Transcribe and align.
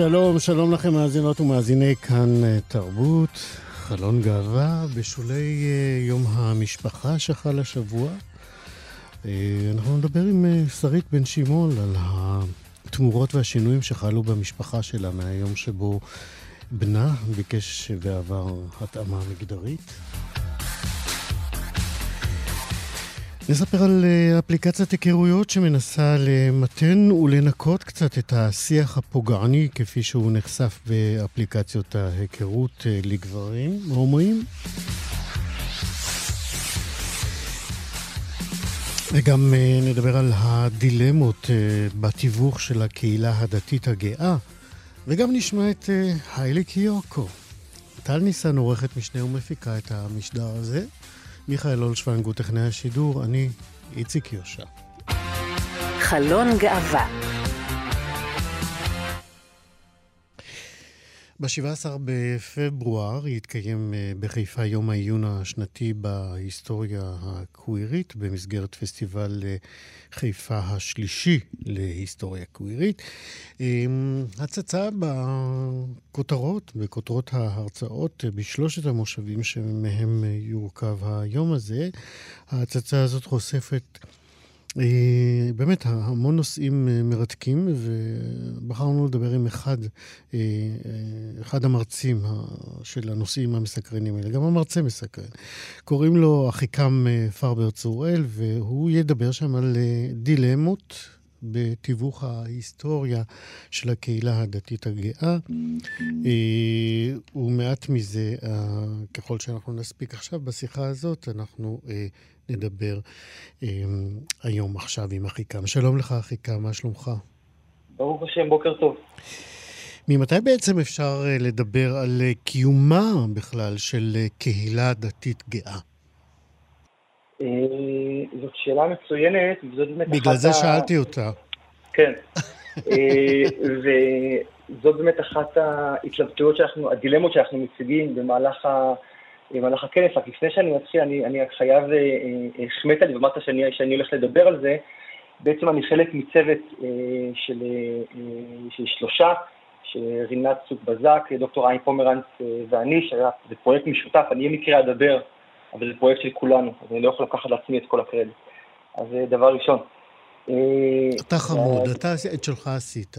שלום, 0.00 0.38
שלום 0.38 0.72
לכם 0.72 0.92
מאזינות 0.94 1.40
ומאזיני 1.40 1.96
כאן 1.96 2.44
אה, 2.44 2.58
תרבות, 2.68 3.28
חלון 3.72 4.22
גאווה, 4.22 4.86
בשולי 4.96 5.64
אה, 5.64 6.06
יום 6.06 6.24
המשפחה 6.26 7.18
שחל 7.18 7.58
השבוע. 7.58 8.10
אה, 9.24 9.30
אנחנו 9.74 9.96
נדבר 9.96 10.20
עם 10.20 10.44
שרית 10.80 11.04
בן 11.12 11.24
שמעון 11.24 11.78
על 11.78 11.96
התמורות 11.98 13.34
והשינויים 13.34 13.82
שחלו 13.82 14.22
במשפחה 14.22 14.82
שלה 14.82 15.10
מהיום 15.10 15.56
שבו 15.56 16.00
בנה 16.70 17.14
ביקש 17.36 17.90
ועבר 18.00 18.54
התאמה 18.80 19.20
מגדרית. 19.30 19.92
נספר 23.50 23.82
על 23.82 24.04
אה, 24.04 24.38
אפליקציית 24.38 24.90
היכרויות 24.90 25.50
שמנסה 25.50 26.16
למתן 26.18 27.12
ולנקות 27.12 27.84
קצת 27.84 28.18
את 28.18 28.32
השיח 28.32 28.98
הפוגעני 28.98 29.68
כפי 29.74 30.02
שהוא 30.02 30.32
נחשף 30.32 30.80
באפליקציות 30.86 31.94
ההיכרות 31.94 32.86
אה, 32.86 33.00
לגברים 33.04 33.80
הומואים. 33.88 34.44
וגם 39.12 39.54
אה, 39.54 39.80
נדבר 39.82 40.16
על 40.16 40.32
הדילמות 40.36 41.50
בתיווך 42.00 42.60
של 42.60 42.82
הקהילה 42.82 43.38
הדתית 43.38 43.88
הגאה, 43.88 44.36
וגם 45.08 45.32
נשמע 45.32 45.70
את 45.70 45.90
היילי 46.36 46.64
קיוקו. 46.64 47.28
טל 48.02 48.18
ניסן 48.18 48.56
עורכת 48.56 48.96
משנה 48.96 49.24
ומפיקה 49.24 49.78
את 49.78 49.92
המשדר 49.92 50.46
הזה. 50.46 50.84
מיכאל 51.50 51.82
אולשוונג 51.82 52.24
הוא 52.24 52.34
טכנאי 52.34 52.62
השידור, 52.62 53.24
אני 53.24 53.48
איציק 53.96 54.32
יושע. 54.32 54.64
חלון 56.00 56.58
גאווה 56.58 57.06
ב-17 61.40 61.88
בפברואר 62.04 63.28
יתקיים 63.28 63.94
אה, 63.94 64.12
בחיפה 64.20 64.64
יום 64.64 64.90
העיון 64.90 65.24
השנתי 65.24 65.92
בהיסטוריה 65.92 67.14
הקווירית 67.22 68.16
במסגרת 68.16 68.74
פסטיבל 68.74 69.42
אה, 69.44 69.56
חיפה 70.12 70.58
השלישי 70.58 71.40
להיסטוריה 71.62 72.44
קווירית. 72.52 73.02
אמ, 73.60 74.24
הצצה 74.38 74.88
בכותרות, 74.98 76.72
בכותרות 76.76 77.34
ההרצאות 77.34 78.24
אה, 78.24 78.30
בשלושת 78.30 78.86
המושבים 78.86 79.42
שמהם 79.42 80.24
יורכב 80.40 80.98
היום 81.04 81.52
הזה. 81.52 81.90
ההצצה 82.48 83.02
הזאת 83.02 83.24
חושפת 83.24 83.98
אה, 84.04 84.19
באמת, 85.56 85.86
המון 85.86 86.36
נושאים 86.36 86.88
אה, 86.88 87.02
מרתקים, 87.02 87.68
ובחרנו 87.74 89.06
לדבר 89.06 89.34
עם 89.34 89.46
אחד, 89.46 89.78
אה, 90.34 90.38
אחד 91.40 91.64
המרצים 91.64 92.22
של 92.82 93.10
הנושאים 93.10 93.54
המסקרנים 93.54 94.16
האלה. 94.16 94.28
גם 94.28 94.42
המרצה 94.42 94.82
מסקרן. 94.82 95.24
קוראים 95.84 96.16
לו 96.16 96.48
אחיקם 96.48 97.06
פרבר 97.40 97.70
צוראל, 97.70 98.24
והוא 98.26 98.90
ידבר 98.90 99.30
שם 99.30 99.54
על 99.54 99.76
דילמות 100.12 101.19
בתיווך 101.42 102.24
ההיסטוריה 102.24 103.22
של 103.70 103.90
הקהילה 103.90 104.42
הדתית 104.42 104.86
הגאה. 104.86 105.36
ומעט 107.34 107.88
מזה, 107.88 108.34
ככל 109.14 109.38
שאנחנו 109.38 109.72
נספיק 109.72 110.14
עכשיו 110.14 110.40
בשיחה 110.40 110.86
הזאת, 110.86 111.28
אנחנו 111.34 111.80
נדבר 112.50 113.00
um, 113.60 113.64
היום 114.42 114.76
עכשיו 114.76 115.08
עם 115.12 115.24
אחיקם. 115.24 115.66
שלום 115.66 115.98
לך 115.98 116.12
אחיקם, 116.12 116.62
מה 116.62 116.72
שלומך? 116.72 117.10
ברוך 117.96 118.22
השם, 118.22 118.48
בוקר 118.48 118.74
טוב. 118.80 118.96
ממתי 120.08 120.40
בעצם 120.44 120.78
אפשר 120.78 121.22
לדבר 121.40 121.96
על 121.96 122.22
קיומה 122.44 123.26
בכלל 123.32 123.76
של 123.76 124.16
קהילה 124.38 124.94
דתית 124.94 125.44
גאה? 125.48 125.78
זאת 128.40 128.52
שאלה 128.54 128.86
מצוינת, 128.86 129.58
וזאת 129.72 129.88
באמת 129.88 130.08
אחת 130.08 130.16
ה... 130.16 130.20
בגלל 130.20 130.34
זה 130.34 130.52
שאלתי 130.52 130.96
אותה. 130.96 131.30
כן. 131.92 132.12
וזאת 134.68 134.96
באמת 134.96 135.20
אחת 135.20 135.56
ההתלבטויות 135.56 136.56
שאנחנו, 136.56 136.90
הדילמות 136.90 137.32
שאנחנו 137.32 137.58
מציגים 137.58 138.14
במהלך 138.14 138.66
ה... 138.66 138.92
במהלך 139.50 139.84
הכנס, 139.84 140.10
רק 140.16 140.28
לפני 140.28 140.50
שאני 140.50 140.72
מתחיל, 140.72 141.00
אני, 141.00 141.24
אני 141.26 141.38
חייב, 141.56 141.84
החמאת 141.84 142.98
אה, 142.98 143.02
אה, 143.02 143.06
לי 143.06 143.14
ואמרת 143.14 143.32
שאני, 143.44 143.72
שאני 143.72 143.94
הולך 143.94 144.12
לדבר 144.12 144.48
על 144.48 144.60
זה. 144.60 144.76
בעצם 145.40 145.68
אני 145.68 145.82
חלק 145.82 146.14
מצוות 146.14 146.58
אה, 146.82 146.88
של, 147.34 147.58
של 148.70 148.84
שלושה, 148.86 149.32
שרינת 149.82 150.58
צוק 150.68 150.82
בזק, 150.84 151.28
דוקטור 151.38 151.68
עין 151.68 151.78
פומרנץ 151.84 152.24
ואני, 152.68 153.08
שהיה, 153.08 153.30
זה 153.48 153.54
פרויקט 153.62 153.86
משותף, 153.86 154.24
אני 154.30 154.48
במקרה 154.48 154.78
אדבר, 154.78 155.20
אבל 155.74 155.92
זה 155.92 155.98
פרויקט 155.98 156.22
של 156.22 156.30
כולנו, 156.34 156.72
אז 156.82 156.92
אני 156.92 157.00
לא 157.00 157.08
יכול 157.08 157.26
לקחת 157.26 157.50
לעצמי 157.50 157.78
את 157.78 157.82
כל 157.88 158.00
הקרדיט. 158.00 158.34
אז 158.94 159.06
דבר 159.28 159.54
ראשון. 159.54 159.78
אתה 161.28 161.36
חמוד, 161.38 161.88
אתה 161.96 162.08
את 162.34 162.44
שלך 162.44 162.66
עשית. 162.66 163.16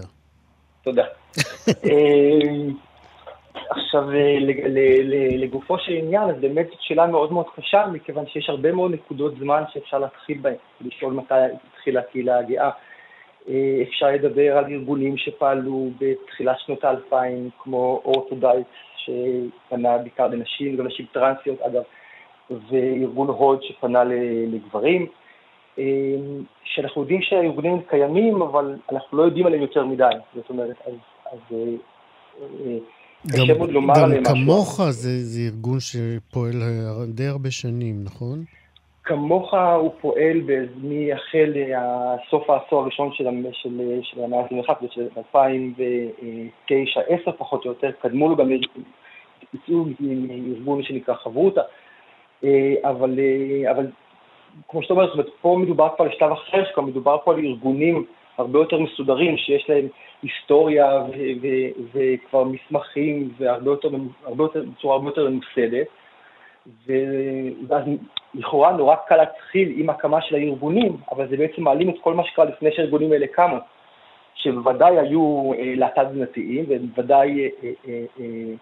תודה. 0.84 1.06
עכשיו, 3.69 4.11
אה, 4.11 4.38
לגופו 5.38 5.79
של 5.79 5.91
עניין, 5.91 6.29
אז 6.29 6.35
באמת 6.41 6.67
זאת 6.67 6.81
שאלה 6.81 7.07
מאוד 7.07 7.31
מאוד 7.31 7.45
קשה, 7.56 7.88
מכיוון 7.88 8.25
שיש 8.28 8.50
הרבה 8.50 8.72
מאוד 8.72 8.91
נקודות 8.91 9.34
זמן 9.40 9.63
שאפשר 9.73 10.00
להתחיל 10.00 10.38
בהן, 10.41 10.56
לשאול 10.81 11.13
מתי 11.13 11.34
התחילה 11.75 12.00
הקהילה 12.00 12.40
הגאה. 12.40 12.69
אה, 13.50 13.84
אפשר 13.90 14.07
לדבר 14.07 14.57
על 14.57 14.66
ארגונים 14.66 15.17
שפעלו 15.17 15.90
בתחילת 16.00 16.56
שנות 16.66 16.84
האלפיים, 16.84 17.50
כמו 17.59 18.01
אורתודייט, 18.06 18.67
שפנה 18.97 19.97
בעיקר 19.97 20.28
לנשים, 20.28 20.78
גם 20.78 20.88
נשים 20.88 21.06
טרנסיות 21.11 21.61
אגב, 21.61 21.81
וארגון 22.69 23.28
הוד 23.28 23.63
שפנה 23.63 24.03
לגברים, 24.47 25.07
אה, 25.79 25.84
שאנחנו 26.63 27.01
יודעים 27.01 27.22
שהארגונים 27.22 27.81
קיימים, 27.89 28.41
אבל 28.41 28.75
אנחנו 28.91 29.17
לא 29.17 29.23
יודעים 29.23 29.45
עליהם 29.45 29.62
יותר 29.62 29.85
מדי. 29.85 30.03
זאת 30.35 30.50
אומרת, 30.50 30.75
אז... 30.85 30.94
אז 31.31 31.57
גם, 33.28 33.47
גם 33.73 34.23
כמוך 34.23 34.81
זה, 34.90 35.09
זה 35.23 35.41
ארגון 35.41 35.79
שפועל 35.79 36.53
די 37.07 37.25
הרבה 37.25 37.51
שנים, 37.51 38.03
נכון? 38.03 38.44
כמוך 39.03 39.53
הוא 39.79 39.91
פועל 40.01 40.41
מהחל 40.78 41.53
סוף 42.29 42.50
העשור 42.50 42.81
הראשון 42.81 43.09
של, 43.13 43.28
של, 43.51 44.00
של 44.01 44.23
המאה 44.23 44.40
ה-21, 44.40 44.73
של 44.90 45.07
2009-2010 46.69 47.31
פחות 47.38 47.66
או 47.66 47.69
יותר, 47.69 47.91
קדמו 48.01 48.29
לו 48.29 48.35
גם 48.35 48.49
יצאו 49.53 49.85
מארגון 49.99 50.84
שנקרא 50.84 51.16
חברותא, 51.16 51.59
אה, 51.59 51.66
אבל, 52.84 53.20
אה, 53.20 53.72
אבל 53.72 53.88
כמו 54.70 54.84
שאתה 54.84 54.93
אומר, 54.93 55.05
זאת 55.05 55.14
אומרת, 55.14 55.29
פה 55.41 55.58
מדובר 55.61 55.90
כבר 55.96 56.05
על 56.05 56.11
שלב 56.11 56.32
אחר, 56.32 56.66
שכבר 56.66 56.84
מדובר 56.84 57.17
פה 57.23 57.34
על 57.34 57.40
ארגונים 57.40 58.05
הרבה 58.38 58.59
יותר 58.59 58.79
מסודרים, 58.79 59.38
שיש 59.38 59.70
להם 59.70 59.88
היסטוריה 60.23 61.03
וכבר 61.93 62.43
מסמכים, 62.43 63.29
והרבה 63.38 63.72
יותר, 63.72 63.90
הרבה 64.26 64.43
יותר, 64.43 64.64
בצורה 64.78 64.96
הרבה 64.96 65.09
יותר 65.09 65.29
ממוסדת. 65.29 65.88
ואז 67.67 67.84
לכאורה 68.34 68.72
נורא 68.72 68.96
קל 69.08 69.16
להתחיל 69.16 69.73
עם 69.76 69.90
הקמה 69.90 70.22
של 70.22 70.35
הארגונים, 70.35 70.97
אבל 71.11 71.28
זה 71.29 71.37
בעצם 71.37 71.64
מעלים 71.64 71.90
את 71.90 71.96
כל 72.02 72.14
מה 72.14 72.23
שקרה 72.23 72.46
לפני 72.46 72.72
שהארגונים 72.72 73.11
האלה 73.11 73.28
קמו, 73.28 73.58
שבוודאי 74.35 74.99
היו 74.99 75.52
אה, 75.58 75.73
להט"ב 75.76 76.03
תזונתיים, 76.09 76.66
ובוודאי 76.67 77.49
אה, 77.64 77.72
אה, 77.87 78.03
אה, 78.20 78.53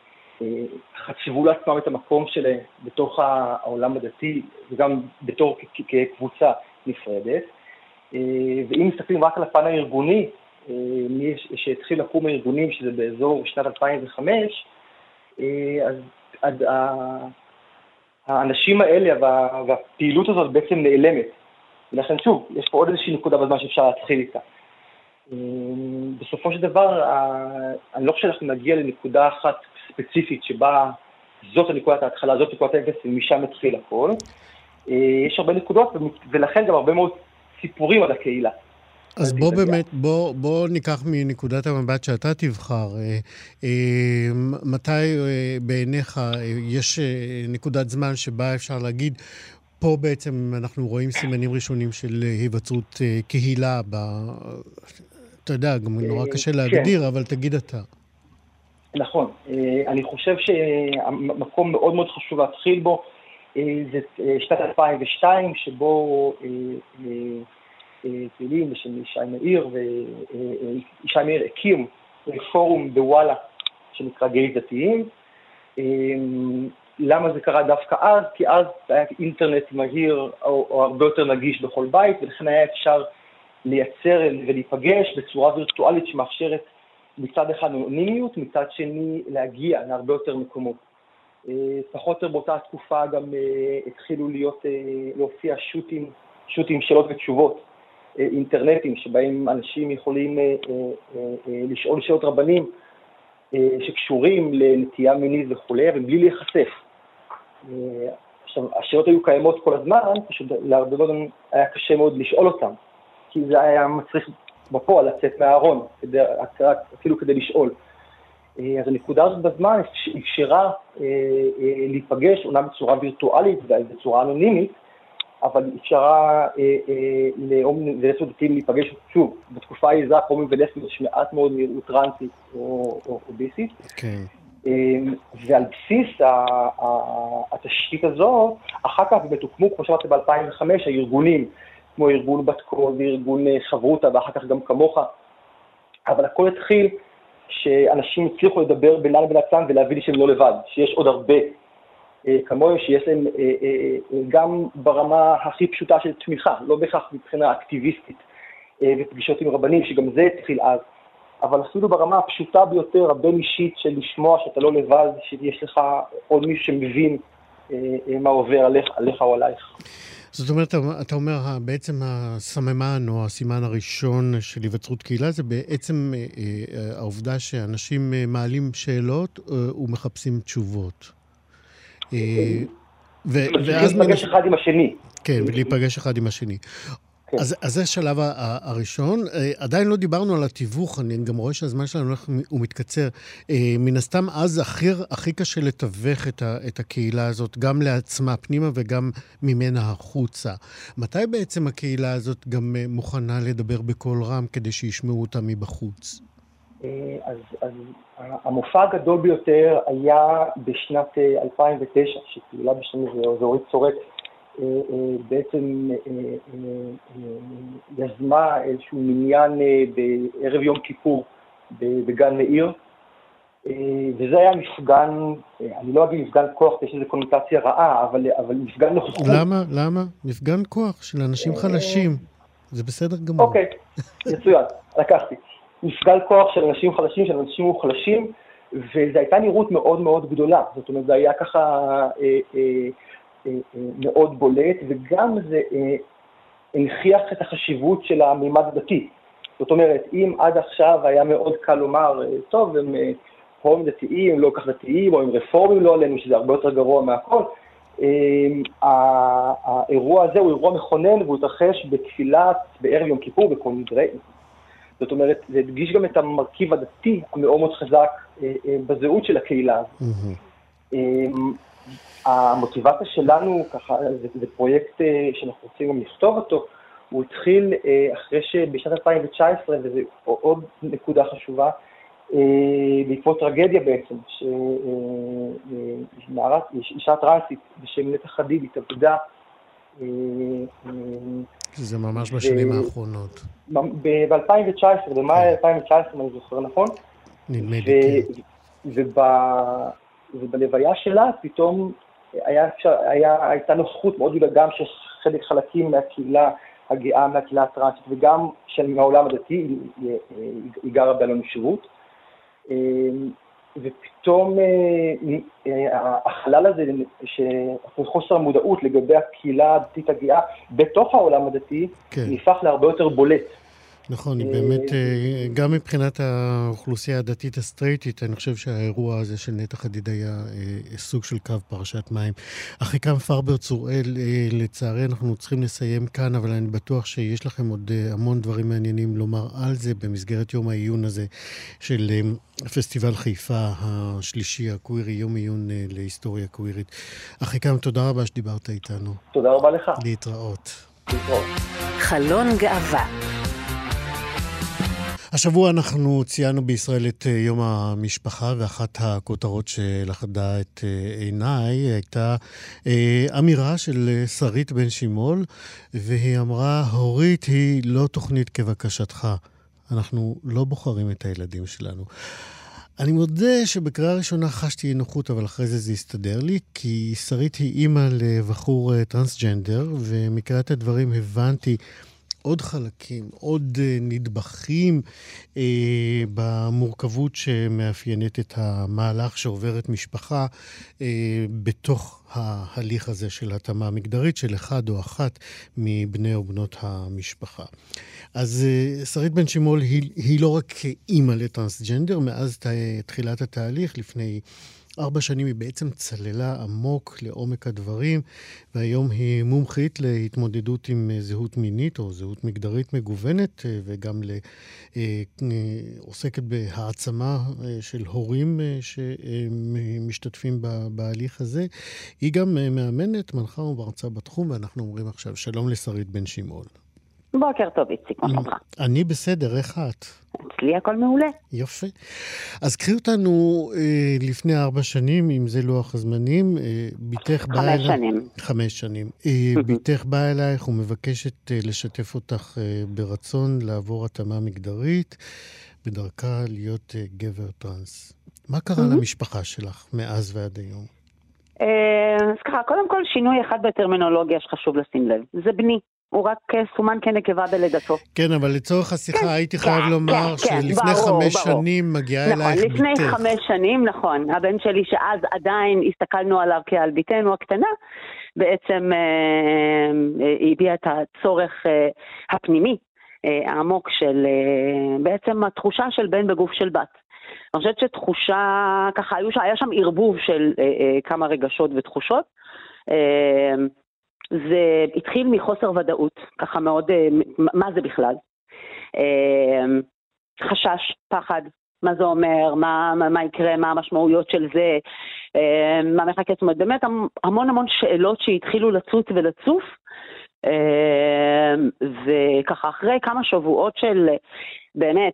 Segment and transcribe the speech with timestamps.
[0.98, 4.42] חשבו לעצמם את המקום שלהם בתוך העולם הדתי,
[4.72, 5.58] וגם בתור
[5.88, 6.52] כקבוצה
[6.88, 7.44] נפרדת.
[8.14, 8.20] אה,
[8.70, 10.30] ואם מסתכלים רק על הפן הארגוני,
[10.70, 10.76] אה,
[11.56, 14.66] שהתחיל לקום הארגונים, שזה באזור שנת 2005,
[16.42, 16.54] אז
[18.28, 19.26] האנשים האלה
[19.68, 21.26] והפעילות הזאת בעצם נעלמת.
[21.94, 24.40] ולכן שוב, יש פה עוד איזושהי נקודה בזמן שאפשר להתחיל איתה.
[26.22, 27.04] בסופו של דבר,
[27.96, 29.56] אני לא חושב שאנחנו נגיע לנקודה אחת
[29.94, 30.92] ספציפית שבה
[31.54, 34.12] זאת הנקודת ההתחלה, זאת נקודת האפס, ומשם התחיל הכל.
[35.28, 35.94] יש הרבה נקודות,
[36.32, 37.12] ולכן גם הרבה מאוד
[37.62, 38.50] סיפורים על הקהילה.
[39.16, 42.90] אז בוא באמת, בוא, בוא ניקח מנקודת המבט שאתה תבחר.
[42.98, 43.20] אה,
[43.64, 44.30] אה,
[44.64, 46.22] מתי אה, בעיניך
[46.68, 47.00] יש
[47.50, 49.22] נקודת זמן שבה אפשר להגיד,
[49.80, 53.96] פה בעצם אנחנו רואים סימנים ראשונים של היווצרות קהילה, ב...
[55.44, 57.06] אתה יודע, גם נורא קשה להגדיר, כן.
[57.06, 57.82] אבל תגיד אתה.
[58.96, 59.32] נכון.
[59.88, 63.04] אני חושב שהמקום מאוד מאוד חשוב להתחיל בו
[63.92, 64.00] זה
[64.40, 66.34] שנת 2002, שבו
[68.38, 71.88] פעילים בשם ישי מאיר, וישי מאיר הקים
[72.52, 73.36] פורום בוואלה
[73.94, 75.10] שנקרא גייז דתיים.
[77.00, 78.24] למה זה קרה דווקא אז?
[78.36, 83.04] כי אז היה אינטרנט מהיר או הרבה יותר נגיש בכל בית, ולכן היה אפשר
[83.66, 86.64] לייצר ולהיפגש בצורה וירטואלית שמאפשרת
[87.20, 90.76] מצד אחד אנונימיות, מצד שני להגיע להרבה יותר מקומות.
[91.92, 93.24] פחות או יותר באותה תקופה גם
[93.88, 94.66] התחילו להיות,
[95.16, 96.12] להופיע שוטים,
[96.48, 97.62] שוטים שאלות ותשובות
[98.20, 100.76] אינטרנטיים שבהם אנשים יכולים אה, אה,
[101.48, 102.72] אה, לשאול שאלות רבנים
[103.80, 106.70] שקשורים לנטייה מינית וכולי, אבל בלי להיחשף.
[108.44, 111.10] עכשיו, השאלות היו קיימות כל הזמן, פשוט להרבה מאוד
[111.52, 112.72] היה קשה מאוד לשאול אותן,
[113.30, 114.30] כי זה היה מצריך
[114.72, 115.86] בפועל לצאת מהארון,
[116.94, 117.74] אפילו כדי לשאול.
[118.58, 119.82] אז הנקודה הזאת בזמן
[120.18, 120.72] אפשרה
[121.90, 124.72] להיפגש, אומנם בצורה וירטואלית ובצורה אנונימית,
[125.44, 131.34] אבל אפשרה אה, אה, ללסביות דתיים להיפגש שוב, בתקופה ההיא זה הומואים ולסביות יש מעט
[131.34, 133.72] מאוד נראות טרנסית או ביסית.
[134.68, 134.72] אה,
[135.48, 136.08] ועל בסיס
[137.52, 141.46] התשתית הזאת, אחר כך באמת הוקמו, כמו שאמרתי ב-2005, הארגונים,
[141.96, 144.98] כמו ארגון בת קול וארגון חברותה, ואחר כך גם כמוך,
[146.08, 146.90] אבל הכל התחיל
[147.50, 151.34] שאנשים הצליחו לדבר בינם לבין עצמם ולהבין שהם לא לבד, שיש עוד הרבה
[152.28, 157.52] אה, כמוהם שיש להם אה, אה, גם ברמה הכי פשוטה של תמיכה, לא בהכרח מבחינה
[157.52, 158.18] אקטיביסטית
[159.00, 160.80] ופגישות עם רבנים, שגם זה התחיל אז,
[161.44, 165.82] אבל אפילו ברמה הפשוטה ביותר, הבין-אישית של לשמוע שאתה לא לבד, שיש לך
[166.28, 167.18] עוד מישהו שמבין
[168.20, 169.78] מה עובר עליך, עליך או עלייך.
[170.32, 176.14] זאת אומרת, אתה אומר, בעצם הסממן או הסימן הראשון של היווצרות קהילה זה בעצם
[176.96, 179.40] העובדה שאנשים מעלים שאלות
[179.76, 181.12] ומחפשים תשובות.
[182.14, 182.18] אה,
[183.26, 183.94] ואז...
[183.96, 184.96] להיפגש אחד עם השני.
[185.24, 186.58] כן, ולהיפגש אחד עם השני.
[187.32, 187.38] כן.
[187.40, 188.18] אז, אז זה השלב
[188.64, 189.20] הראשון.
[189.20, 193.08] אה, עדיין לא דיברנו על התיווך, אני גם רואה שהזמן שלנו הולך ומתקצר.
[193.50, 198.38] אה, מן הסתם, אז הכי, הכי קשה לתווך את, ה, את הקהילה הזאת, גם לעצמה
[198.38, 199.12] פנימה וגם
[199.44, 200.54] ממנה החוצה.
[200.98, 206.22] מתי בעצם הקהילה הזאת גם מוכנה לדבר בקול רם כדי שישמעו אותה מבחוץ?
[207.24, 207.72] אז, אז
[208.20, 213.06] המופע הגדול ביותר היה בשנת 2009, אה, שפעילה בשם
[213.40, 214.19] זה אורית צורק, אה, אה,
[215.30, 215.90] בעצם
[217.98, 219.52] יזמה איזשהו מניין
[219.96, 221.26] בערב יום כיפור
[221.82, 222.72] בגן מאיר,
[224.18, 225.10] וזה היה מפגן,
[225.62, 229.28] אני לא אגיד מפגן כוח, יש איזו קונוטציה רעה, אבל, אבל מפגן נוכחות.
[229.28, 229.64] למה?
[229.72, 230.04] למה?
[230.26, 232.12] מפגן כוח של אנשים חלשים.
[232.72, 233.46] זה בסדר גמור.
[233.46, 233.66] אוקיי,
[234.28, 234.66] מצוין,
[235.00, 235.36] לקחתי.
[235.84, 238.32] מפגל כוח של אנשים חלשים, של אנשים מוחלשים,
[238.74, 240.64] וזו הייתה נראות מאוד מאוד גדולה.
[240.76, 242.90] זאת אומרת, זה היה ככה אה, אה, אה, אה,
[244.00, 245.96] מאוד בולט, וגם זה אה,
[246.74, 249.10] הנכיח את החשיבות של המימד הדתי.
[249.60, 253.12] זאת אומרת, אם עד עכשיו היה מאוד קל לומר, אה, טוב, הם אה,
[253.62, 257.44] הומים דתיים, לא כך דתיים, או הם רפורמים לא עלינו, שזה הרבה יותר גרוע מהכל,
[258.82, 264.08] האירוע הזה הוא אירוע מכונן והוא התרחש בתפילת, בערב יום כיפור, בכל נדרי,
[265.00, 268.10] זאת אומרת, זה הדגיש גם את המרכיב הדתי המאוד מאוד חזק
[268.44, 270.02] אה, אה, בזהות של הקהילה הזאת.
[272.30, 276.66] המוטיבציה שלנו, ככה, זה, זה פרויקט אה, שאנחנו רוצים גם לכתוב אותו,
[277.10, 277.74] הוא התחיל
[278.14, 281.70] אחרי שבשנת 2019, וזו עוד נקודה חשובה,
[283.08, 284.16] בעקבות טרגדיה בעצם,
[286.82, 289.18] שאישה טרנסית בשם נטע חדיד התאבדה
[291.74, 293.42] זה ממש בשנים האחרונות.
[294.02, 296.18] ב-2019, במאי 2019, כן.
[296.18, 296.88] אם אני זוכר נכון.
[297.50, 298.22] נדמה לי,
[298.86, 299.02] כן.
[300.34, 301.92] ובלוויה שלה פתאום
[302.34, 304.84] היה אפשר, היה, הייתה נוכחות מאוד גדולה גם של
[305.22, 306.52] חלק חלקים מהקהילה
[306.90, 310.18] הגאה, מהקהילה הטרנסית, וגם של מהעולם הדתי, היא, היא,
[310.84, 311.88] היא גרה באלון שירות.
[313.78, 314.58] ופתאום
[316.26, 316.86] החלל הזה,
[318.06, 322.22] חוסר המודעות לגבי הקהילה הדתית הגאה בתוך העולם הדתי, כן.
[322.28, 323.42] נהפך להרבה יותר בולט.
[324.10, 329.78] נכון, היא באמת, אה, גם מבחינת האוכלוסייה הדתית הסטרייטית, אני חושב שהאירוע הזה של נטע
[329.78, 332.34] חדיד היה אה, סוג של קו פרשת מים.
[332.80, 337.92] אחיקם פרבר צוראל, אה, לצערי אנחנו צריכים לסיים כאן, אבל אני בטוח שיש לכם עוד
[338.12, 341.26] המון דברים מעניינים לומר על זה במסגרת יום העיון הזה
[341.80, 342.12] של
[342.76, 346.92] פסטיבל חיפה השלישי, הקווירי, יום עיון להיסטוריה קווירית.
[347.44, 349.14] אחיקם, תודה רבה שדיברת איתנו.
[349.34, 349.92] תודה רבה לך.
[350.04, 350.86] להתראות.
[351.14, 351.46] להתראות.
[352.00, 353.39] חלון גאווה
[355.32, 362.36] השבוע אנחנו ציינו בישראל את אה, יום המשפחה, ואחת הכותרות שלכדה את אה, עיניי הייתה
[362.88, 365.46] אה, אמירה של שרית בן שימול,
[365.94, 369.28] והיא אמרה, הורית היא לא תוכנית כבקשתך.
[369.92, 372.06] אנחנו לא בוחרים את הילדים שלנו.
[373.00, 377.56] אני מודה שבקריאה ראשונה חשתי אי נוחות, אבל אחרי זה זה הסתדר לי, כי שרית
[377.56, 381.78] היא אימא לבחור טרנסג'נדר, ומקריאת הדברים הבנתי
[382.42, 385.02] עוד חלקים, עוד uh, נדבכים
[385.54, 385.58] uh,
[386.34, 391.02] במורכבות שמאפיינת את המהלך שעוברת משפחה uh,
[391.64, 395.40] בתוך ההליך הזה של התאמה מגדרית של אחד או אחת
[395.78, 397.66] מבני או בנות המשפחה.
[398.34, 398.66] אז
[399.02, 400.74] uh, שרית בן שימול היא, היא לא רק
[401.10, 402.58] אימא לטרנסג'נדר, מאז
[403.06, 404.40] תחילת התהליך, לפני...
[405.00, 408.22] ארבע שנים היא בעצם צללה עמוק לעומק הדברים,
[408.76, 414.22] והיום היא מומחית להתמודדות עם אה, זהות מינית או זהות מגדרית מגוונת, אה, וגם
[414.98, 415.20] אה,
[415.98, 417.44] עוסקת בהעצמה
[417.82, 421.66] של הורים שמשתתפים בהליך הזה.
[422.22, 426.66] היא גם מאמנת, מנחה ומרצה בתחום, ואנחנו אומרים עכשיו שלום לשרית בן שמעון.
[427.34, 428.54] בוקר טוב, איציק, מה שלומך?
[428.80, 430.06] אני בסדר, איך את?
[430.36, 431.28] אצלי הכל מעולה.
[431.54, 431.86] יופי.
[432.62, 433.32] אז קחי אותנו
[433.76, 437.82] אה, לפני ארבע שנים, אם זה לוח הזמנים, אה, בתך באה אלייך...
[437.82, 438.22] חמש שנים.
[438.38, 439.08] חמש שנים.
[439.26, 445.18] אה, בתך באה אלייך ומבקשת אה, לשתף אותך אה, ברצון לעבור התאמה מגדרית,
[445.86, 448.14] בדרכה להיות אה, גבר טרנס.
[448.50, 450.86] מה קרה למשפחה שלך מאז ועד היום?
[451.62, 455.22] אה, אז ככה, קודם כל שינוי אחד בטרמינולוגיה שחשוב לשים לב.
[455.44, 455.80] זה בני.
[456.10, 457.96] הוא רק אה, סומן כנקבה בלידתו.
[458.16, 461.62] כן, אבל לצורך השיחה כן, הייתי כן, חייב לומר כן, כן שלפני ברור, חמש ברור.
[461.62, 462.74] שנים מגיעה נכון, אלייך בתך.
[462.74, 464.30] נכון, לפני חמש שנים, נכון.
[464.30, 467.68] הבן שלי, שאז עדיין הסתכלנו עליו כעל בתנו הקטנה,
[468.36, 468.98] בעצם אה,
[470.26, 471.88] אה, הביע את הצורך אה,
[472.30, 472.78] הפנימי
[473.26, 477.00] אה, העמוק של אה, בעצם התחושה של בן בגוף של בת.
[477.54, 482.26] אני חושבת שתחושה, ככה, היה שם ערבוב של אה, אה, כמה רגשות ותחושות.
[482.90, 483.54] אה,
[484.30, 487.08] זה התחיל מחוסר ודאות, ככה מאוד, אה,
[487.38, 488.16] מה זה בכלל?
[488.96, 489.66] אה,
[490.50, 491.42] חשש, פחד,
[491.84, 494.78] מה זה אומר, מה, מה, יקרה, מה המשמעויות של זה,
[495.36, 496.82] אה, מה מחכה, זאת אומרת, באמת
[497.24, 499.64] המון המון שאלות שהתחילו לצוץ ולצוף,
[501.82, 504.10] וככה אחרי כמה שבועות של
[504.76, 505.14] באמת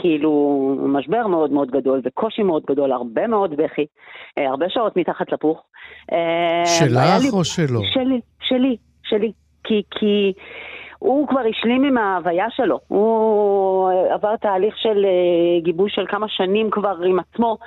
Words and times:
כאילו 0.00 0.76
משבר 0.80 1.26
מאוד 1.26 1.52
מאוד 1.52 1.70
גדול 1.70 2.00
וקושי 2.04 2.42
מאוד 2.42 2.62
גדול, 2.70 2.92
הרבה 2.92 3.26
מאוד 3.26 3.50
בכי, 3.56 3.86
אה, 4.38 4.48
הרבה 4.48 4.66
שעות 4.68 4.96
מתחת 4.96 5.32
לפוך. 5.32 5.62
אה, 6.12 6.66
שלך 6.66 7.22
לי, 7.22 7.30
או 7.32 7.44
שלו? 7.44 7.80
שלי, 7.84 8.20
שלי, 8.40 8.76
שלי. 9.02 9.32
כי, 9.64 9.82
כי 9.90 10.32
הוא 10.98 11.28
כבר 11.28 11.40
השלים 11.50 11.84
עם 11.84 11.98
ההוויה 11.98 12.46
שלו. 12.50 12.80
הוא 12.88 13.90
עבר 14.10 14.36
תהליך 14.36 14.74
של 14.78 15.04
אה, 15.04 15.60
גיבוש 15.62 15.94
של 15.94 16.06
כמה 16.08 16.26
שנים 16.28 16.70
כבר 16.70 16.96
עם 17.06 17.18
עצמו, 17.18 17.58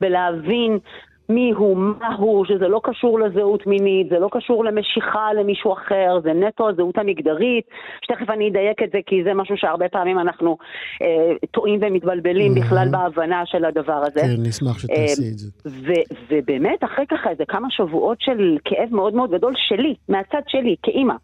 בלהבין 0.00 0.78
מי 1.28 1.52
הוא, 1.56 1.76
מה 1.76 2.14
הוא, 2.14 2.44
שזה 2.44 2.68
לא 2.68 2.80
קשור 2.84 3.20
לזהות 3.20 3.66
מינית, 3.66 4.08
זה 4.08 4.18
לא 4.18 4.28
קשור 4.32 4.64
למשיכה 4.64 5.32
למישהו 5.32 5.72
אחר, 5.72 6.20
זה 6.22 6.32
נטו 6.32 6.68
הזהות 6.68 6.98
המגדרית, 6.98 7.64
שתכף 8.04 8.30
אני 8.30 8.48
אדייק 8.48 8.82
את 8.82 8.90
זה 8.92 8.98
כי 9.06 9.24
זה 9.24 9.34
משהו 9.34 9.56
שהרבה 9.56 9.88
פעמים 9.88 10.18
אנחנו 10.18 10.56
אה, 11.02 11.32
טועים 11.50 11.80
ומתבלבלים 11.82 12.52
mm-hmm. 12.52 12.60
בכלל 12.60 12.88
בהבנה 12.88 13.42
של 13.46 13.64
הדבר 13.64 14.02
הזה. 14.06 14.20
כן, 14.20 14.42
נשמח 14.48 14.78
שתעשי 14.78 15.22
אה, 15.22 15.28
את 15.28 15.38
זה. 15.38 15.50
ו- 15.66 16.14
ובאמת, 16.28 16.84
אחרי 16.84 17.06
ככה 17.06 17.30
איזה 17.30 17.44
כמה 17.48 17.68
שבועות 17.70 18.20
של 18.20 18.58
כאב 18.64 18.88
מאוד 18.90 19.14
מאוד 19.14 19.30
גדול 19.30 19.52
שלי, 19.56 19.94
מהצד 20.08 20.42
שלי, 20.48 20.76
כאימא, 20.82 21.14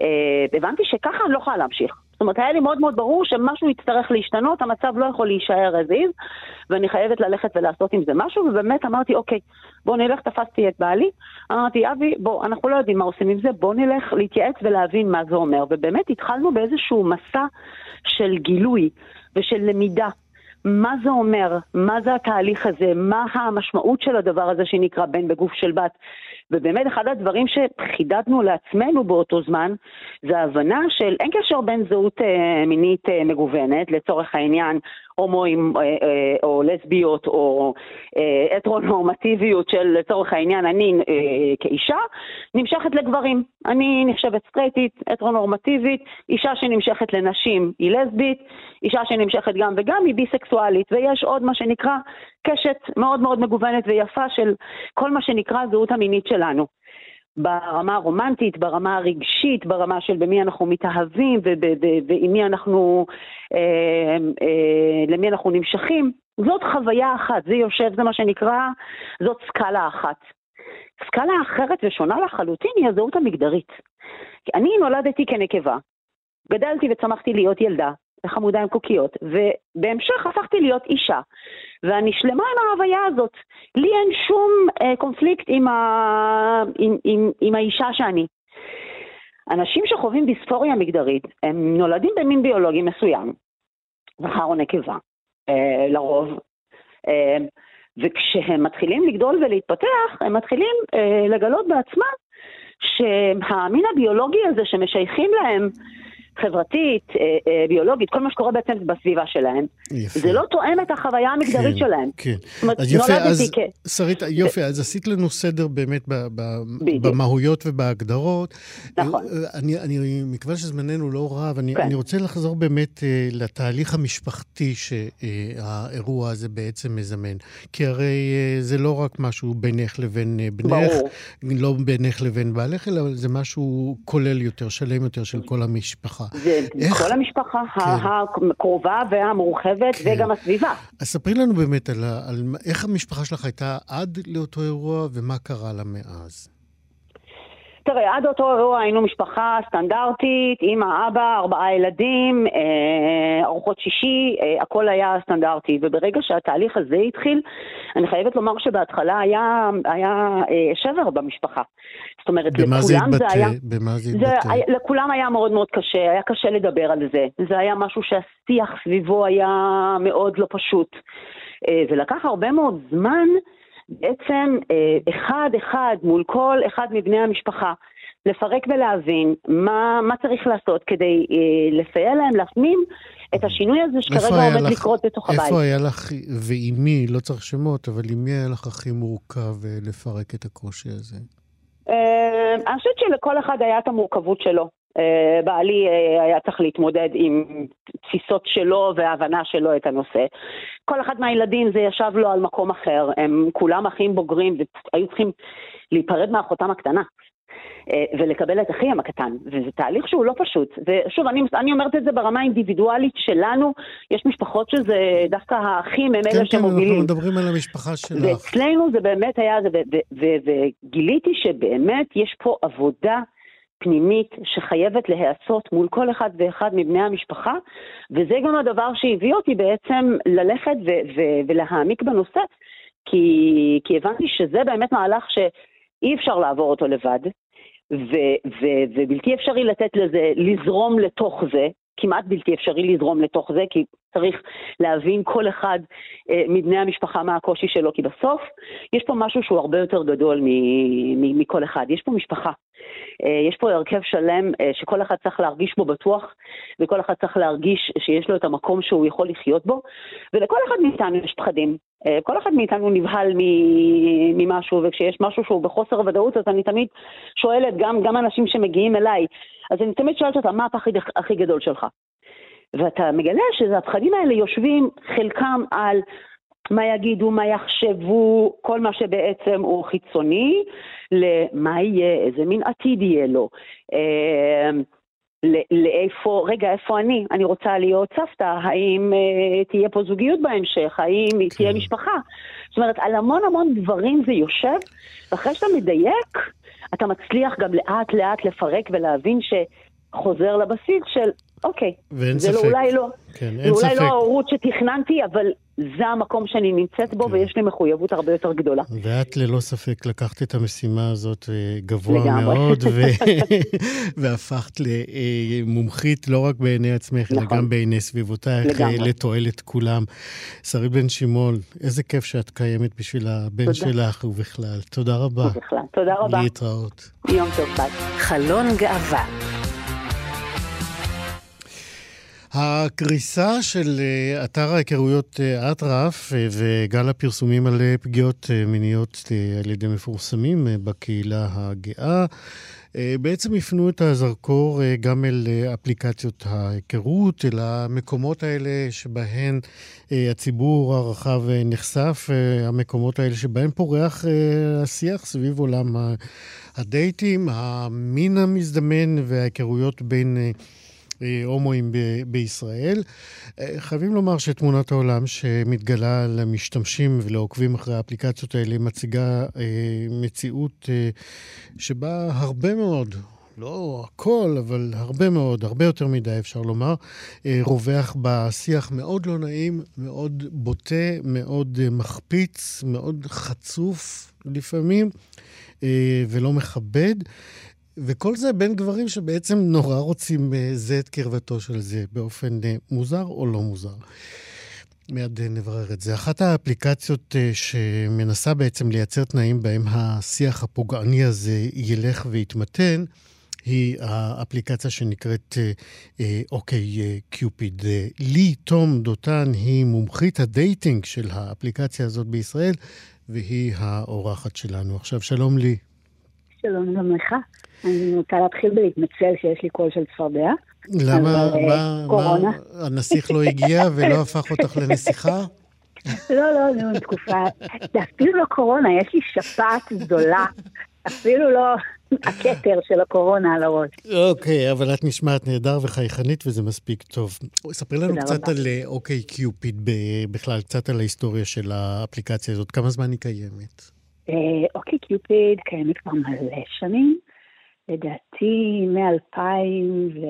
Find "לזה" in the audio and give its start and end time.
239.96-240.32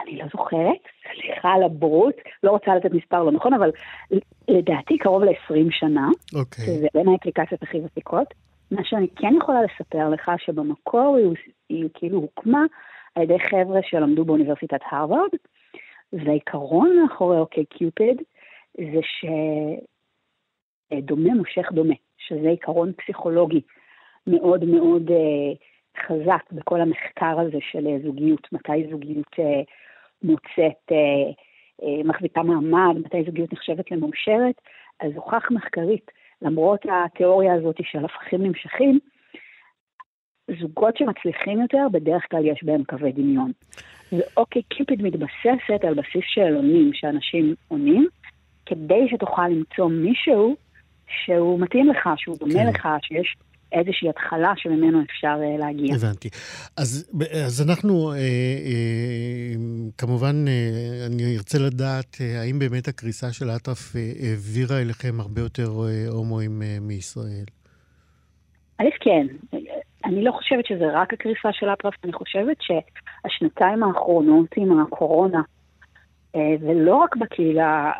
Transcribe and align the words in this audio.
אני 0.00 0.16
לא 0.16 0.24
זוכרת, 0.32 0.82
סליחה 1.14 1.48
על 1.48 1.62
הבורות, 1.62 2.14
לא 2.42 2.50
רוצה 2.50 2.74
לתת 2.74 2.90
מספר 2.90 3.22
לא 3.22 3.32
נכון, 3.32 3.54
אבל 3.54 3.70
לדעתי 4.48 4.98
קרוב 4.98 5.22
ל-20 5.22 5.70
שנה. 5.70 6.08
אוקיי. 6.34 6.64
Okay. 6.64 6.66
שזה 6.66 6.86
בין 6.94 7.08
האפליקציות 7.08 7.62
הכי 7.62 7.80
ותיקות. 7.84 8.34
מה 8.70 8.84
שאני 8.84 9.08
כן 9.16 9.34
יכולה 9.42 9.60
לספר 9.62 10.08
לך, 10.08 10.30
שבמקור 10.38 11.16
היא, 11.16 11.26
היא 11.68 11.88
כאילו 11.94 12.18
הוקמה 12.18 12.64
על 13.14 13.22
ידי 13.22 13.38
חבר'ה 13.38 13.80
שלמדו 13.82 14.24
באוניברסיטת 14.24 14.80
הרווארד, 14.90 15.30
והעיקרון 16.12 16.96
מאחורי 17.02 17.38
אוקיי 17.38 17.64
קיופיד 17.64 18.22
זה 18.78 19.00
שדומה 20.92 21.34
מושך 21.34 21.72
דומה, 21.72 21.94
שזה 22.28 22.48
עיקרון 22.48 22.92
פסיכולוגי 22.92 23.60
מאוד 24.26 24.64
מאוד 24.64 25.10
אה, 25.10 25.52
חזק 26.06 26.52
בכל 26.52 26.80
המחקר 26.80 27.40
הזה 27.40 27.58
של 27.70 27.86
אה, 27.86 27.96
זוגיות, 28.04 28.52
מתי 28.52 28.86
זוגיות 28.90 29.34
אה, 29.38 29.62
מוצאת, 30.22 30.92
מחזיקה 32.04 32.42
מעמד, 32.42 32.96
מתי 33.04 33.24
זוגיות 33.26 33.52
נחשבת 33.52 33.90
למאושרת, 33.90 34.60
אז 35.00 35.12
הוכח 35.14 35.50
מחקרית 35.50 36.10
למרות 36.42 36.86
התיאוריה 36.90 37.54
הזאת 37.54 37.76
של 37.82 38.04
הפכים 38.04 38.42
נמשכים, 38.42 38.98
זוגות 40.60 40.96
שמצליחים 40.96 41.60
יותר, 41.60 41.86
בדרך 41.92 42.26
כלל 42.30 42.46
יש 42.46 42.64
בהם 42.64 42.84
קווי 42.84 43.12
דמיון. 43.12 43.52
ואוקיי, 44.12 44.62
קיפיד 44.62 45.02
מתבססת 45.02 45.84
על 45.84 45.94
בסיס 45.94 46.24
שאלונים 46.26 46.90
שאנשים 46.94 47.54
עונים, 47.68 48.06
כדי 48.66 49.08
שתוכל 49.08 49.48
למצוא 49.48 49.88
מישהו 49.88 50.56
שהוא 51.24 51.60
מתאים 51.60 51.88
לך, 51.88 52.08
שהוא 52.16 52.36
דומה 52.38 52.52
כן. 52.52 52.66
לך, 52.66 52.88
שיש 53.02 53.36
איזושהי 53.72 54.08
התחלה 54.08 54.52
שממנו 54.56 55.02
אפשר 55.02 55.36
uh, 55.40 55.60
להגיע. 55.60 55.94
הבנתי. 55.94 56.28
אז, 56.76 57.10
אז 57.46 57.68
אנחנו, 57.68 58.12
אה, 58.12 58.16
אה, 58.16 59.54
כמובן, 59.98 60.44
אה, 60.48 61.06
אני 61.06 61.36
ארצה 61.36 61.58
לדעת 61.58 62.16
אה, 62.20 62.40
האם 62.40 62.58
באמת 62.58 62.88
הקריסה 62.88 63.32
של 63.32 63.50
אטרף 63.50 63.96
אה, 63.96 64.12
העבירה 64.20 64.80
אליכם 64.80 65.20
הרבה 65.20 65.40
יותר 65.40 65.68
אה, 65.88 66.08
הומואים 66.08 66.62
אה, 66.62 66.78
מישראל. 66.80 67.44
א', 68.78 68.84
כן. 69.00 69.26
אני 70.04 70.24
לא 70.24 70.32
חושבת 70.32 70.66
שזה 70.66 70.84
רק 70.92 71.12
הקריסה 71.12 71.48
של 71.52 71.66
אטרף, 71.72 71.94
אני 72.04 72.12
חושבת 72.12 72.56
שהשנתיים 72.60 73.82
האחרונות 73.82 74.48
עם 74.56 74.80
הקורונה, 74.80 75.42
אה, 76.34 76.54
ולא 76.60 76.96
רק 76.96 77.16
בקהילה 77.16 77.92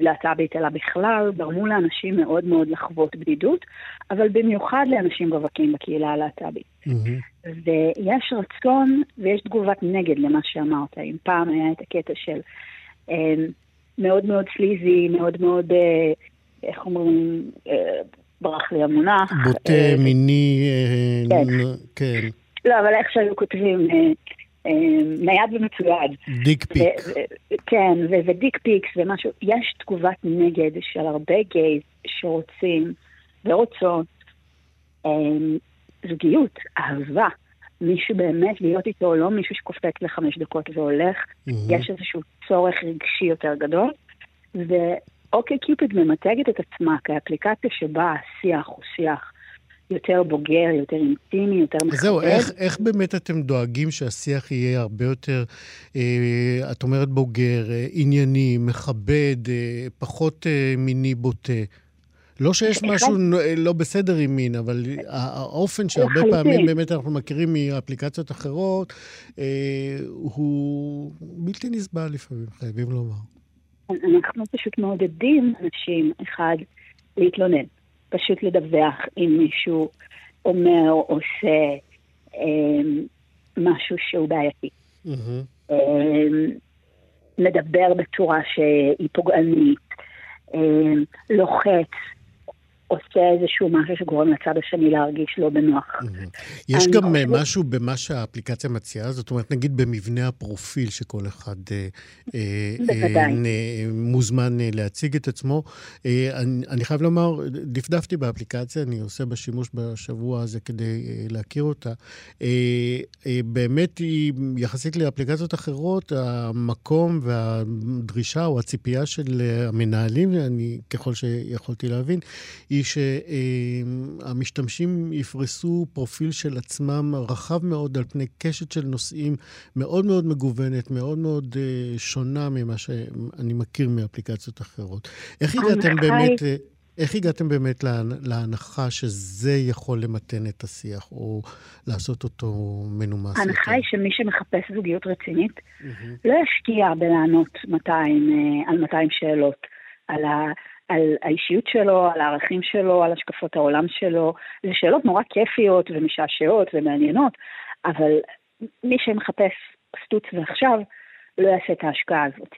להט"בית, 0.00 0.56
אלא 0.56 0.68
בכלל 0.68 1.32
גרמו 1.36 1.66
לאנשים 1.66 2.16
מאוד 2.16 2.44
מאוד 2.44 2.68
לחוות 2.68 3.16
בדידות, 3.16 3.64
אבל 4.10 4.28
במיוחד 4.28 4.86
לאנשים 4.90 5.34
רווקים 5.34 5.72
בקהילה 5.72 6.08
הלהט"בית. 6.08 6.64
Mm-hmm. 6.86 7.48
ויש 7.64 8.32
רצון 8.32 9.02
ויש 9.18 9.40
תגובת 9.40 9.78
נגד 9.82 10.18
למה 10.18 10.38
שאמרת. 10.42 10.98
אם 10.98 11.16
פעם 11.22 11.48
היה 11.48 11.72
את 11.72 11.80
הקטע 11.80 12.12
של 12.16 12.40
אה, 13.10 13.34
מאוד 13.98 14.26
מאוד 14.26 14.44
sleazy, 14.56 15.08
מאוד 15.08 15.40
מאוד, 15.40 15.72
אה, 15.72 16.12
איך 16.62 16.86
אומרים, 16.86 17.50
אה, 17.68 18.00
ברח 18.40 18.72
לי 18.72 18.82
המונח. 18.82 19.32
בוטה, 19.44 19.72
אה, 19.72 19.94
מיני, 19.98 20.68
אה, 21.30 21.36
כן. 21.36 21.46
כן. 21.96 22.28
לא, 22.64 22.80
אבל 22.80 22.94
איך 22.94 23.12
שהיו 23.12 23.36
כותבים, 23.36 23.88
אה, 23.90 24.12
נייד 25.18 25.52
ומצויד. 25.52 26.16
dick 26.44 26.64
pic. 26.64 26.84
כן, 27.66 27.98
ו 28.26 28.32
dick 28.32 28.58
pics 28.58 28.88
ומשהו. 28.96 29.30
יש 29.42 29.74
תגובת 29.78 30.16
נגד 30.24 30.70
של 30.80 31.00
הרבה 31.00 31.42
gays 31.52 31.82
שרוצים 32.06 32.92
ורוצות 33.44 34.06
אמ, 35.06 35.58
זוגיות, 36.08 36.58
אהבה. 36.78 37.28
מישהו 37.80 38.16
באמת 38.16 38.60
להיות 38.60 38.86
איתו, 38.86 39.14
לא 39.14 39.30
מישהו 39.30 39.54
שקופץ 39.54 39.94
לחמש 40.02 40.38
דקות 40.38 40.70
והולך. 40.74 41.16
Mm-hmm. 41.16 41.52
יש 41.68 41.90
איזשהו 41.90 42.20
צורך 42.48 42.74
רגשי 42.84 43.24
יותר 43.24 43.54
גדול. 43.58 43.92
ואוקיי 44.54 45.58
קיופיד 45.58 45.94
ממתגת 45.94 46.48
את 46.48 46.60
עצמה 46.60 46.96
כאפליקציה 47.04 47.70
שבה 47.72 48.14
השיח 48.14 48.66
הוא 48.66 48.80
שיח 48.96 49.32
יותר 49.90 50.22
בוגר, 50.22 50.70
יותר 50.78 50.96
אינטימי, 50.96 51.60
יותר 51.60 51.78
מכבד. 51.84 51.98
זהו, 52.00 52.20
איך, 52.20 52.50
איך 52.56 52.80
באמת 52.80 53.14
אתם 53.14 53.42
דואגים 53.42 53.90
שהשיח 53.90 54.50
יהיה 54.50 54.80
הרבה 54.80 55.04
יותר, 55.04 55.44
אה, 55.96 56.02
את 56.72 56.82
אומרת 56.82 57.08
בוגר, 57.08 57.70
אה, 57.70 57.86
ענייני, 57.92 58.58
מכבד, 58.58 59.36
אה, 59.48 59.86
פחות 59.98 60.46
אה, 60.46 60.74
מיני 60.78 61.14
בוטה? 61.14 61.52
לא 62.40 62.54
שיש 62.54 62.82
משהו 62.82 63.16
אה, 63.38 63.54
לא 63.56 63.72
בסדר 63.72 64.16
עם 64.16 64.36
מין, 64.36 64.54
אבל 64.54 64.84
האופן 65.08 65.88
שהרבה 65.88 66.20
פעמים 66.30 66.66
באמת 66.66 66.92
אנחנו 66.92 67.10
מכירים 67.10 67.52
מאפליקציות 67.52 68.30
אחרות, 68.30 68.92
אה, 69.38 69.96
הוא 70.08 71.12
בלתי 71.20 71.70
נסבל 71.70 72.08
לפעמים, 72.12 72.46
חייבים 72.58 72.90
לומר. 72.90 73.14
אנחנו 73.90 74.44
פשוט 74.52 74.78
מעודדים 74.78 75.54
אנשים, 75.60 76.12
אחד, 76.22 76.56
להתלונן. 77.16 77.64
פשוט 78.14 78.42
לדווח 78.42 78.94
אם 79.18 79.36
מישהו 79.38 79.90
אומר 80.44 80.90
או 80.90 81.06
עושה 81.08 81.76
אה, 82.36 83.02
משהו 83.56 83.96
שהוא 83.98 84.28
בעייתי. 84.28 84.68
Mm-hmm. 85.06 85.70
אה, 85.70 85.76
לדבר 87.38 87.94
בצורה 87.96 88.40
שהיא 88.54 89.08
פוגענית, 89.12 89.88
אה, 90.54 90.60
לוחץ, 91.30 91.90
עושה 92.94 93.20
איזשהו 93.38 93.68
משהו 93.68 93.96
שגורם 93.96 94.28
לצד 94.32 94.54
השני 94.58 94.90
להרגיש 94.90 95.34
לא 95.38 95.50
בנוח. 95.50 95.86
יש 96.68 96.88
גם 96.88 97.02
חושב... 97.02 97.26
משהו 97.30 97.64
במה 97.64 97.96
שהאפליקציה 97.96 98.70
מציעה? 98.70 99.12
זאת 99.12 99.30
אומרת, 99.30 99.50
נגיד 99.50 99.76
במבנה 99.76 100.28
הפרופיל 100.28 100.90
שכל 100.90 101.26
אחד 101.26 101.56
אה, 101.70 101.88
אה, 102.34 102.74
אה, 103.16 103.86
מוזמן 103.92 104.60
אה, 104.60 104.70
להציג 104.72 105.16
את 105.16 105.28
עצמו. 105.28 105.62
אה, 106.06 106.30
אני, 106.40 106.66
אני 106.70 106.84
חייב 106.84 107.02
לומר, 107.02 107.48
דפדפתי 107.50 108.16
באפליקציה, 108.16 108.82
אני 108.82 109.00
עושה 109.00 109.24
בה 109.24 109.36
שימוש 109.36 109.68
בשבוע 109.74 110.42
הזה 110.42 110.60
כדי 110.60 111.06
אה, 111.08 111.26
להכיר 111.30 111.62
אותה. 111.62 111.92
אה, 112.42 112.98
אה, 113.26 113.40
באמת 113.44 113.98
היא, 113.98 114.32
יחסית 114.56 114.96
לאפליקציות 114.96 115.54
אחרות, 115.54 116.12
המקום 116.16 117.20
והדרישה 117.22 118.46
או 118.46 118.58
הציפייה 118.58 119.06
של 119.06 119.42
המנהלים, 119.68 120.34
אני, 120.34 120.80
ככל 120.90 121.14
שיכולתי 121.14 121.88
להבין, 121.88 122.20
היא 122.70 122.83
שהמשתמשים 124.24 125.12
יפרסו 125.12 125.86
פרופיל 125.92 126.30
של 126.30 126.56
עצמם 126.56 127.14
רחב 127.14 127.64
מאוד 127.64 127.98
על 127.98 128.04
פני 128.04 128.26
קשת 128.38 128.72
של 128.72 128.84
נושאים 128.84 129.36
מאוד 129.76 130.06
מאוד 130.06 130.26
מגוונת, 130.26 130.90
מאוד 130.90 131.18
מאוד 131.18 131.56
שונה 131.96 132.48
ממה 132.50 132.78
שאני 132.78 133.52
מכיר 133.54 133.88
מאפליקציות 133.88 134.60
אחרות. 134.60 135.08
איך 135.40 135.54
הגעתם 135.54 135.96
באמת... 135.96 136.42
איך 136.98 137.14
הגעתם 137.14 137.48
באמת 137.48 137.84
להנחה 138.22 138.90
שזה 138.90 139.52
יכול 139.68 140.02
למתן 140.02 140.46
את 140.46 140.64
השיח, 140.64 141.12
או 141.12 141.42
לעשות 141.86 142.24
אותו 142.24 142.52
מנומס? 142.90 143.38
ההנחה 143.38 143.72
היא 143.72 143.82
שמי 143.84 144.08
שמחפש 144.12 144.72
זוגיות 144.74 145.06
רצינית, 145.06 145.52
mm-hmm. 145.58 145.84
לא 146.24 146.34
ישקיע 146.42 146.94
בלענות 146.98 147.58
200, 147.68 148.30
אה, 148.30 148.70
על 148.70 148.78
200 148.78 149.08
שאלות, 149.10 149.66
על, 150.08 150.24
ה, 150.24 150.52
על 150.88 151.16
האישיות 151.22 151.66
שלו, 151.66 152.10
על 152.14 152.20
הערכים 152.20 152.62
שלו, 152.62 153.04
על 153.04 153.12
השקפות 153.12 153.56
העולם 153.56 153.84
שלו. 153.88 154.34
זה 154.62 154.70
שאלות 154.72 155.04
נורא 155.04 155.22
כיפיות 155.30 155.90
ומשעשעות 155.90 156.68
ומעניינות, 156.74 157.32
אבל 157.84 158.12
מי 158.84 158.96
שמחפש 158.98 159.52
סטוץ 160.04 160.24
ועכשיו, 160.32 160.80
לא 161.38 161.48
יעשה 161.48 161.72
את 161.72 161.84
ההשקעה 161.84 162.24
הזאת. 162.24 162.54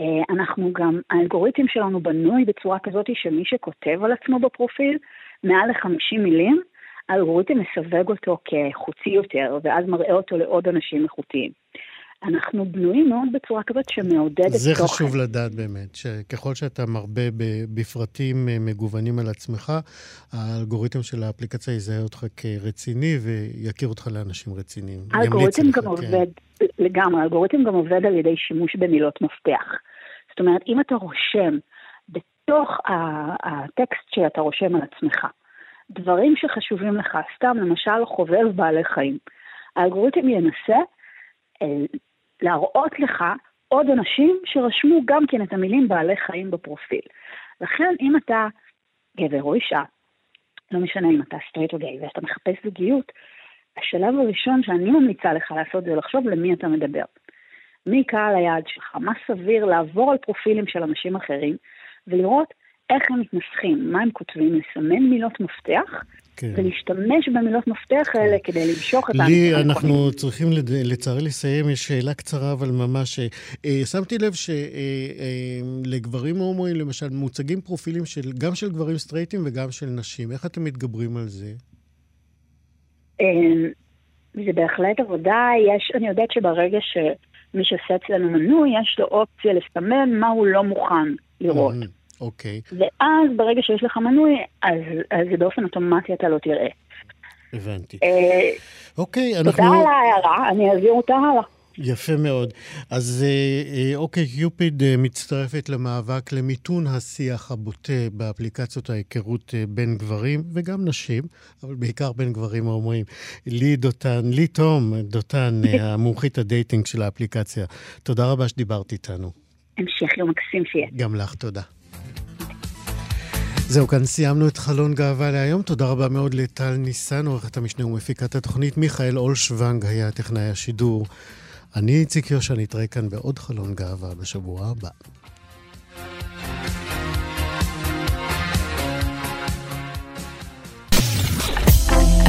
אה, 0.00 0.34
אנחנו 0.34 0.72
גם, 0.72 1.00
האלגוריתם 1.10 1.68
שלנו 1.68 2.00
בנוי 2.00 2.44
בצורה 2.44 2.78
כזאת 2.78 3.06
שמי 3.14 3.42
שכותב 3.44 4.04
על 4.04 4.12
עצמו 4.12 4.38
בפרופיל, 4.38 4.98
מעל 5.44 5.68
ל-50 5.68 6.18
מילים, 6.18 6.62
האלגוריתם 7.08 7.54
מסווג 7.58 8.10
אותו 8.10 8.38
כחוצי 8.44 9.10
יותר, 9.10 9.58
ואז 9.62 9.86
מראה 9.86 10.12
אותו 10.12 10.36
לעוד 10.36 10.68
אנשים 10.68 11.04
איכותיים. 11.04 11.50
אנחנו 12.28 12.64
בנויים 12.64 13.08
מאוד 13.08 13.28
בצורה 13.32 13.62
כזאת 13.62 13.88
שמעודדת 13.90 14.46
תוכן. 14.46 14.58
זה 14.58 14.74
חשוב 14.74 15.16
לדעת 15.16 15.54
באמת, 15.54 15.94
שככל 15.94 16.54
שאתה 16.54 16.82
מרבה 16.86 17.22
בפרטים 17.74 18.48
אה, 18.48 18.56
מגוונים 18.60 19.18
על 19.18 19.28
עצמך, 19.28 19.72
האלגוריתם 20.32 21.02
של 21.02 21.22
האפליקציה 21.22 21.74
יזהה 21.74 22.02
אותך 22.02 22.26
כרציני 22.36 23.16
ויכיר 23.24 23.88
אותך 23.88 24.08
לאנשים 24.14 24.52
רציניים. 24.54 25.00
האלגוריתם 25.12 25.62
גם 25.62 25.82
כן. 25.82 25.88
עובד, 25.88 26.26
לגמרי, 26.78 27.20
האלגוריתם 27.20 27.64
גם 27.64 27.74
עובד 27.74 28.06
על 28.06 28.14
ידי 28.14 28.36
שימוש 28.36 28.76
במילות 28.76 29.22
מפתח. 29.22 29.66
זאת 30.30 30.40
אומרת, 30.40 30.62
אם 30.66 30.80
אתה 30.80 30.94
רושם 30.94 31.58
בתוך 32.08 32.70
הטקסט 33.44 34.08
שאתה 34.14 34.40
רושם 34.40 34.76
על 34.76 34.82
עצמך, 34.82 35.26
דברים 35.90 36.34
שחשובים 36.36 36.96
לך, 36.96 37.18
סתם 37.36 37.56
למשל 37.56 38.04
חובב 38.06 38.46
בעלי 38.54 38.84
חיים, 38.84 39.18
האלגוריתם 39.76 40.28
ינסה 40.28 40.80
אה, 41.62 41.84
להראות 42.42 43.00
לך 43.00 43.24
עוד 43.68 43.90
אנשים 43.90 44.40
שרשמו 44.44 45.00
גם 45.04 45.26
כן 45.28 45.42
את 45.42 45.52
המילים 45.52 45.88
בעלי 45.88 46.16
חיים 46.16 46.50
בפרופיל. 46.50 47.00
לכן 47.60 47.94
אם 48.00 48.16
אתה 48.16 48.48
גבר 49.16 49.42
או 49.42 49.54
אישה, 49.54 49.82
לא 50.70 50.80
משנה 50.80 51.08
אם 51.08 51.22
אתה 51.22 51.36
סטרייט 51.48 51.72
או 51.72 51.78
גיי 51.78 52.00
ואתה 52.00 52.20
מחפש 52.20 52.54
זוגיות, 52.64 53.12
השלב 53.76 54.14
הראשון 54.18 54.62
שאני 54.62 54.90
ממליצה 54.90 55.32
לך 55.32 55.52
לעשות 55.52 55.84
זה 55.84 55.94
לחשוב 55.94 56.28
למי 56.28 56.54
אתה 56.54 56.68
מדבר. 56.68 57.04
מי 57.86 58.04
קהל 58.04 58.36
היעד 58.36 58.64
שלך, 58.66 58.96
מה 59.00 59.12
סביר 59.26 59.64
לעבור 59.64 60.12
על 60.12 60.18
פרופילים 60.18 60.66
של 60.66 60.82
אנשים 60.82 61.16
אחרים 61.16 61.56
ולראות 62.06 62.54
איך 62.90 63.10
הם 63.10 63.20
מתנסחים, 63.20 63.92
מה 63.92 64.02
הם 64.02 64.10
כותבים, 64.10 64.54
לסמן 64.54 65.02
מילות 65.02 65.40
מפתח 65.40 66.02
כן. 66.36 66.52
ולהשתמש 66.56 67.28
במילות 67.28 67.66
מפתח. 67.66 68.06
האלה 68.14 68.36
כדי 68.44 68.68
למשוך 68.68 69.10
את 69.10 69.14
האנשים. 69.20 69.54
לי, 69.54 69.62
אנחנו 69.62 70.12
צריכים 70.12 70.48
לצערי 70.84 71.22
לסיים, 71.22 71.70
יש 71.70 71.82
שאלה 71.82 72.14
קצרה, 72.14 72.52
אבל 72.52 72.70
ממש... 72.70 73.20
אה, 73.64 73.80
שמתי 73.84 74.18
לב 74.18 74.32
שלגברים 74.32 76.36
אה, 76.36 76.40
אה, 76.40 76.46
הומואים, 76.46 76.76
למשל, 76.76 77.08
מוצגים 77.10 77.60
פרופילים 77.60 78.04
של, 78.04 78.32
גם 78.38 78.54
של 78.54 78.70
גברים 78.70 78.98
סטרייטים 78.98 79.40
וגם 79.46 79.70
של 79.70 79.86
נשים. 79.86 80.32
איך 80.32 80.46
אתם 80.46 80.64
מתגברים 80.64 81.16
על 81.16 81.26
זה? 81.26 81.52
אה, 83.20 83.26
זה 84.34 84.52
בהחלט 84.54 85.00
עבודה. 85.00 85.50
יש, 85.76 85.92
אני 85.94 86.08
יודעת 86.08 86.32
שברגע 86.32 86.78
שמי 86.80 87.64
שעושה 87.64 87.96
אצלנו 87.96 88.30
מנוי, 88.30 88.70
יש 88.80 88.96
לו 88.98 89.04
אופציה 89.04 89.52
לסמן 89.52 90.18
מה 90.20 90.28
הוא 90.28 90.46
לא 90.46 90.64
מוכן 90.64 91.12
לראות. 91.40 91.74
אמ-המ. 91.74 92.05
אוקיי. 92.20 92.60
ואז 92.72 93.36
ברגע 93.36 93.62
שיש 93.62 93.82
לך 93.82 93.96
מנוי, 93.96 94.34
אז, 94.62 94.80
אז 95.10 95.26
באופן 95.38 95.64
אוטומטי 95.64 96.14
אתה 96.14 96.28
לא 96.28 96.38
תראה. 96.38 96.68
הבנתי. 97.52 97.98
אה, 98.02 98.50
אוקיי, 98.98 99.36
אנחנו... 99.36 99.50
תודה 99.52 99.68
על 99.68 99.86
ההערה, 99.86 100.48
אני 100.50 100.70
אעביר 100.70 100.92
אותה 100.92 101.14
הלאה. 101.14 101.42
יפה 101.78 102.16
מאוד. 102.16 102.52
אז 102.90 103.24
אה, 103.26 103.76
אה, 103.76 103.96
OkCupid 103.96 104.82
מצטרפת 104.98 105.68
למאבק 105.68 106.32
למיתון 106.32 106.86
השיח 106.86 107.50
הבוטה 107.50 107.92
באפליקציות 108.12 108.90
ההיכרות 108.90 109.54
בין 109.68 109.96
גברים 109.98 110.42
וגם 110.52 110.88
נשים, 110.88 111.24
אבל 111.62 111.74
בעיקר 111.74 112.12
בין 112.12 112.32
גברים 112.32 112.68
האומרים. 112.68 113.04
לי 113.46 113.76
דותן, 113.76 114.20
לי 114.24 114.46
תום 114.46 114.94
דותן, 115.02 115.62
המומחית 115.80 116.38
הדייטינג 116.38 116.86
של 116.86 117.02
האפליקציה. 117.02 117.66
תודה 118.02 118.32
רבה 118.32 118.48
שדיברת 118.48 118.92
איתנו. 118.92 119.30
המשך 119.78 120.18
יום 120.18 120.30
מקסים 120.30 120.64
שיהיה. 120.64 120.86
גם 120.96 121.14
לך 121.14 121.34
תודה. 121.34 121.62
זהו, 123.68 123.88
כאן 123.88 124.06
סיימנו 124.06 124.48
את 124.48 124.58
חלון 124.58 124.94
גאווה 124.94 125.30
להיום. 125.30 125.62
תודה 125.62 125.86
רבה 125.86 126.08
מאוד 126.08 126.34
לטל 126.34 126.70
ניסן, 126.70 127.26
עורכת 127.26 127.56
המשנה 127.56 127.86
ומפיקת 127.86 128.34
התוכנית. 128.34 128.76
מיכאל 128.76 129.18
אולשוונג 129.18 129.86
היה 129.86 130.10
טכנאי 130.10 130.50
השידור. 130.50 131.06
אני 131.76 132.00
איציק 132.00 132.30
יושע, 132.30 132.54
נתראה 132.54 132.86
כאן 132.86 133.08
בעוד 133.08 133.38
חלון 133.38 133.74
גאווה 133.74 134.14
בשבוע 134.14 134.66
הבא. 134.66 134.88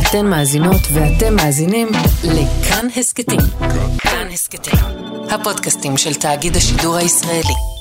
אתן 0.10 0.26
מאזינות 0.26 0.82
ואתם 0.94 1.36
מאזינים 1.36 1.88
לכאן 2.24 2.88
הסכתים. 2.96 3.40
כאן 3.98 4.28
הסכתים, 4.34 4.80
הפודקאסטים 5.30 5.98
של 5.98 6.14
תאגיד 6.14 6.56
השידור 6.56 6.96
הישראלי. 6.96 7.77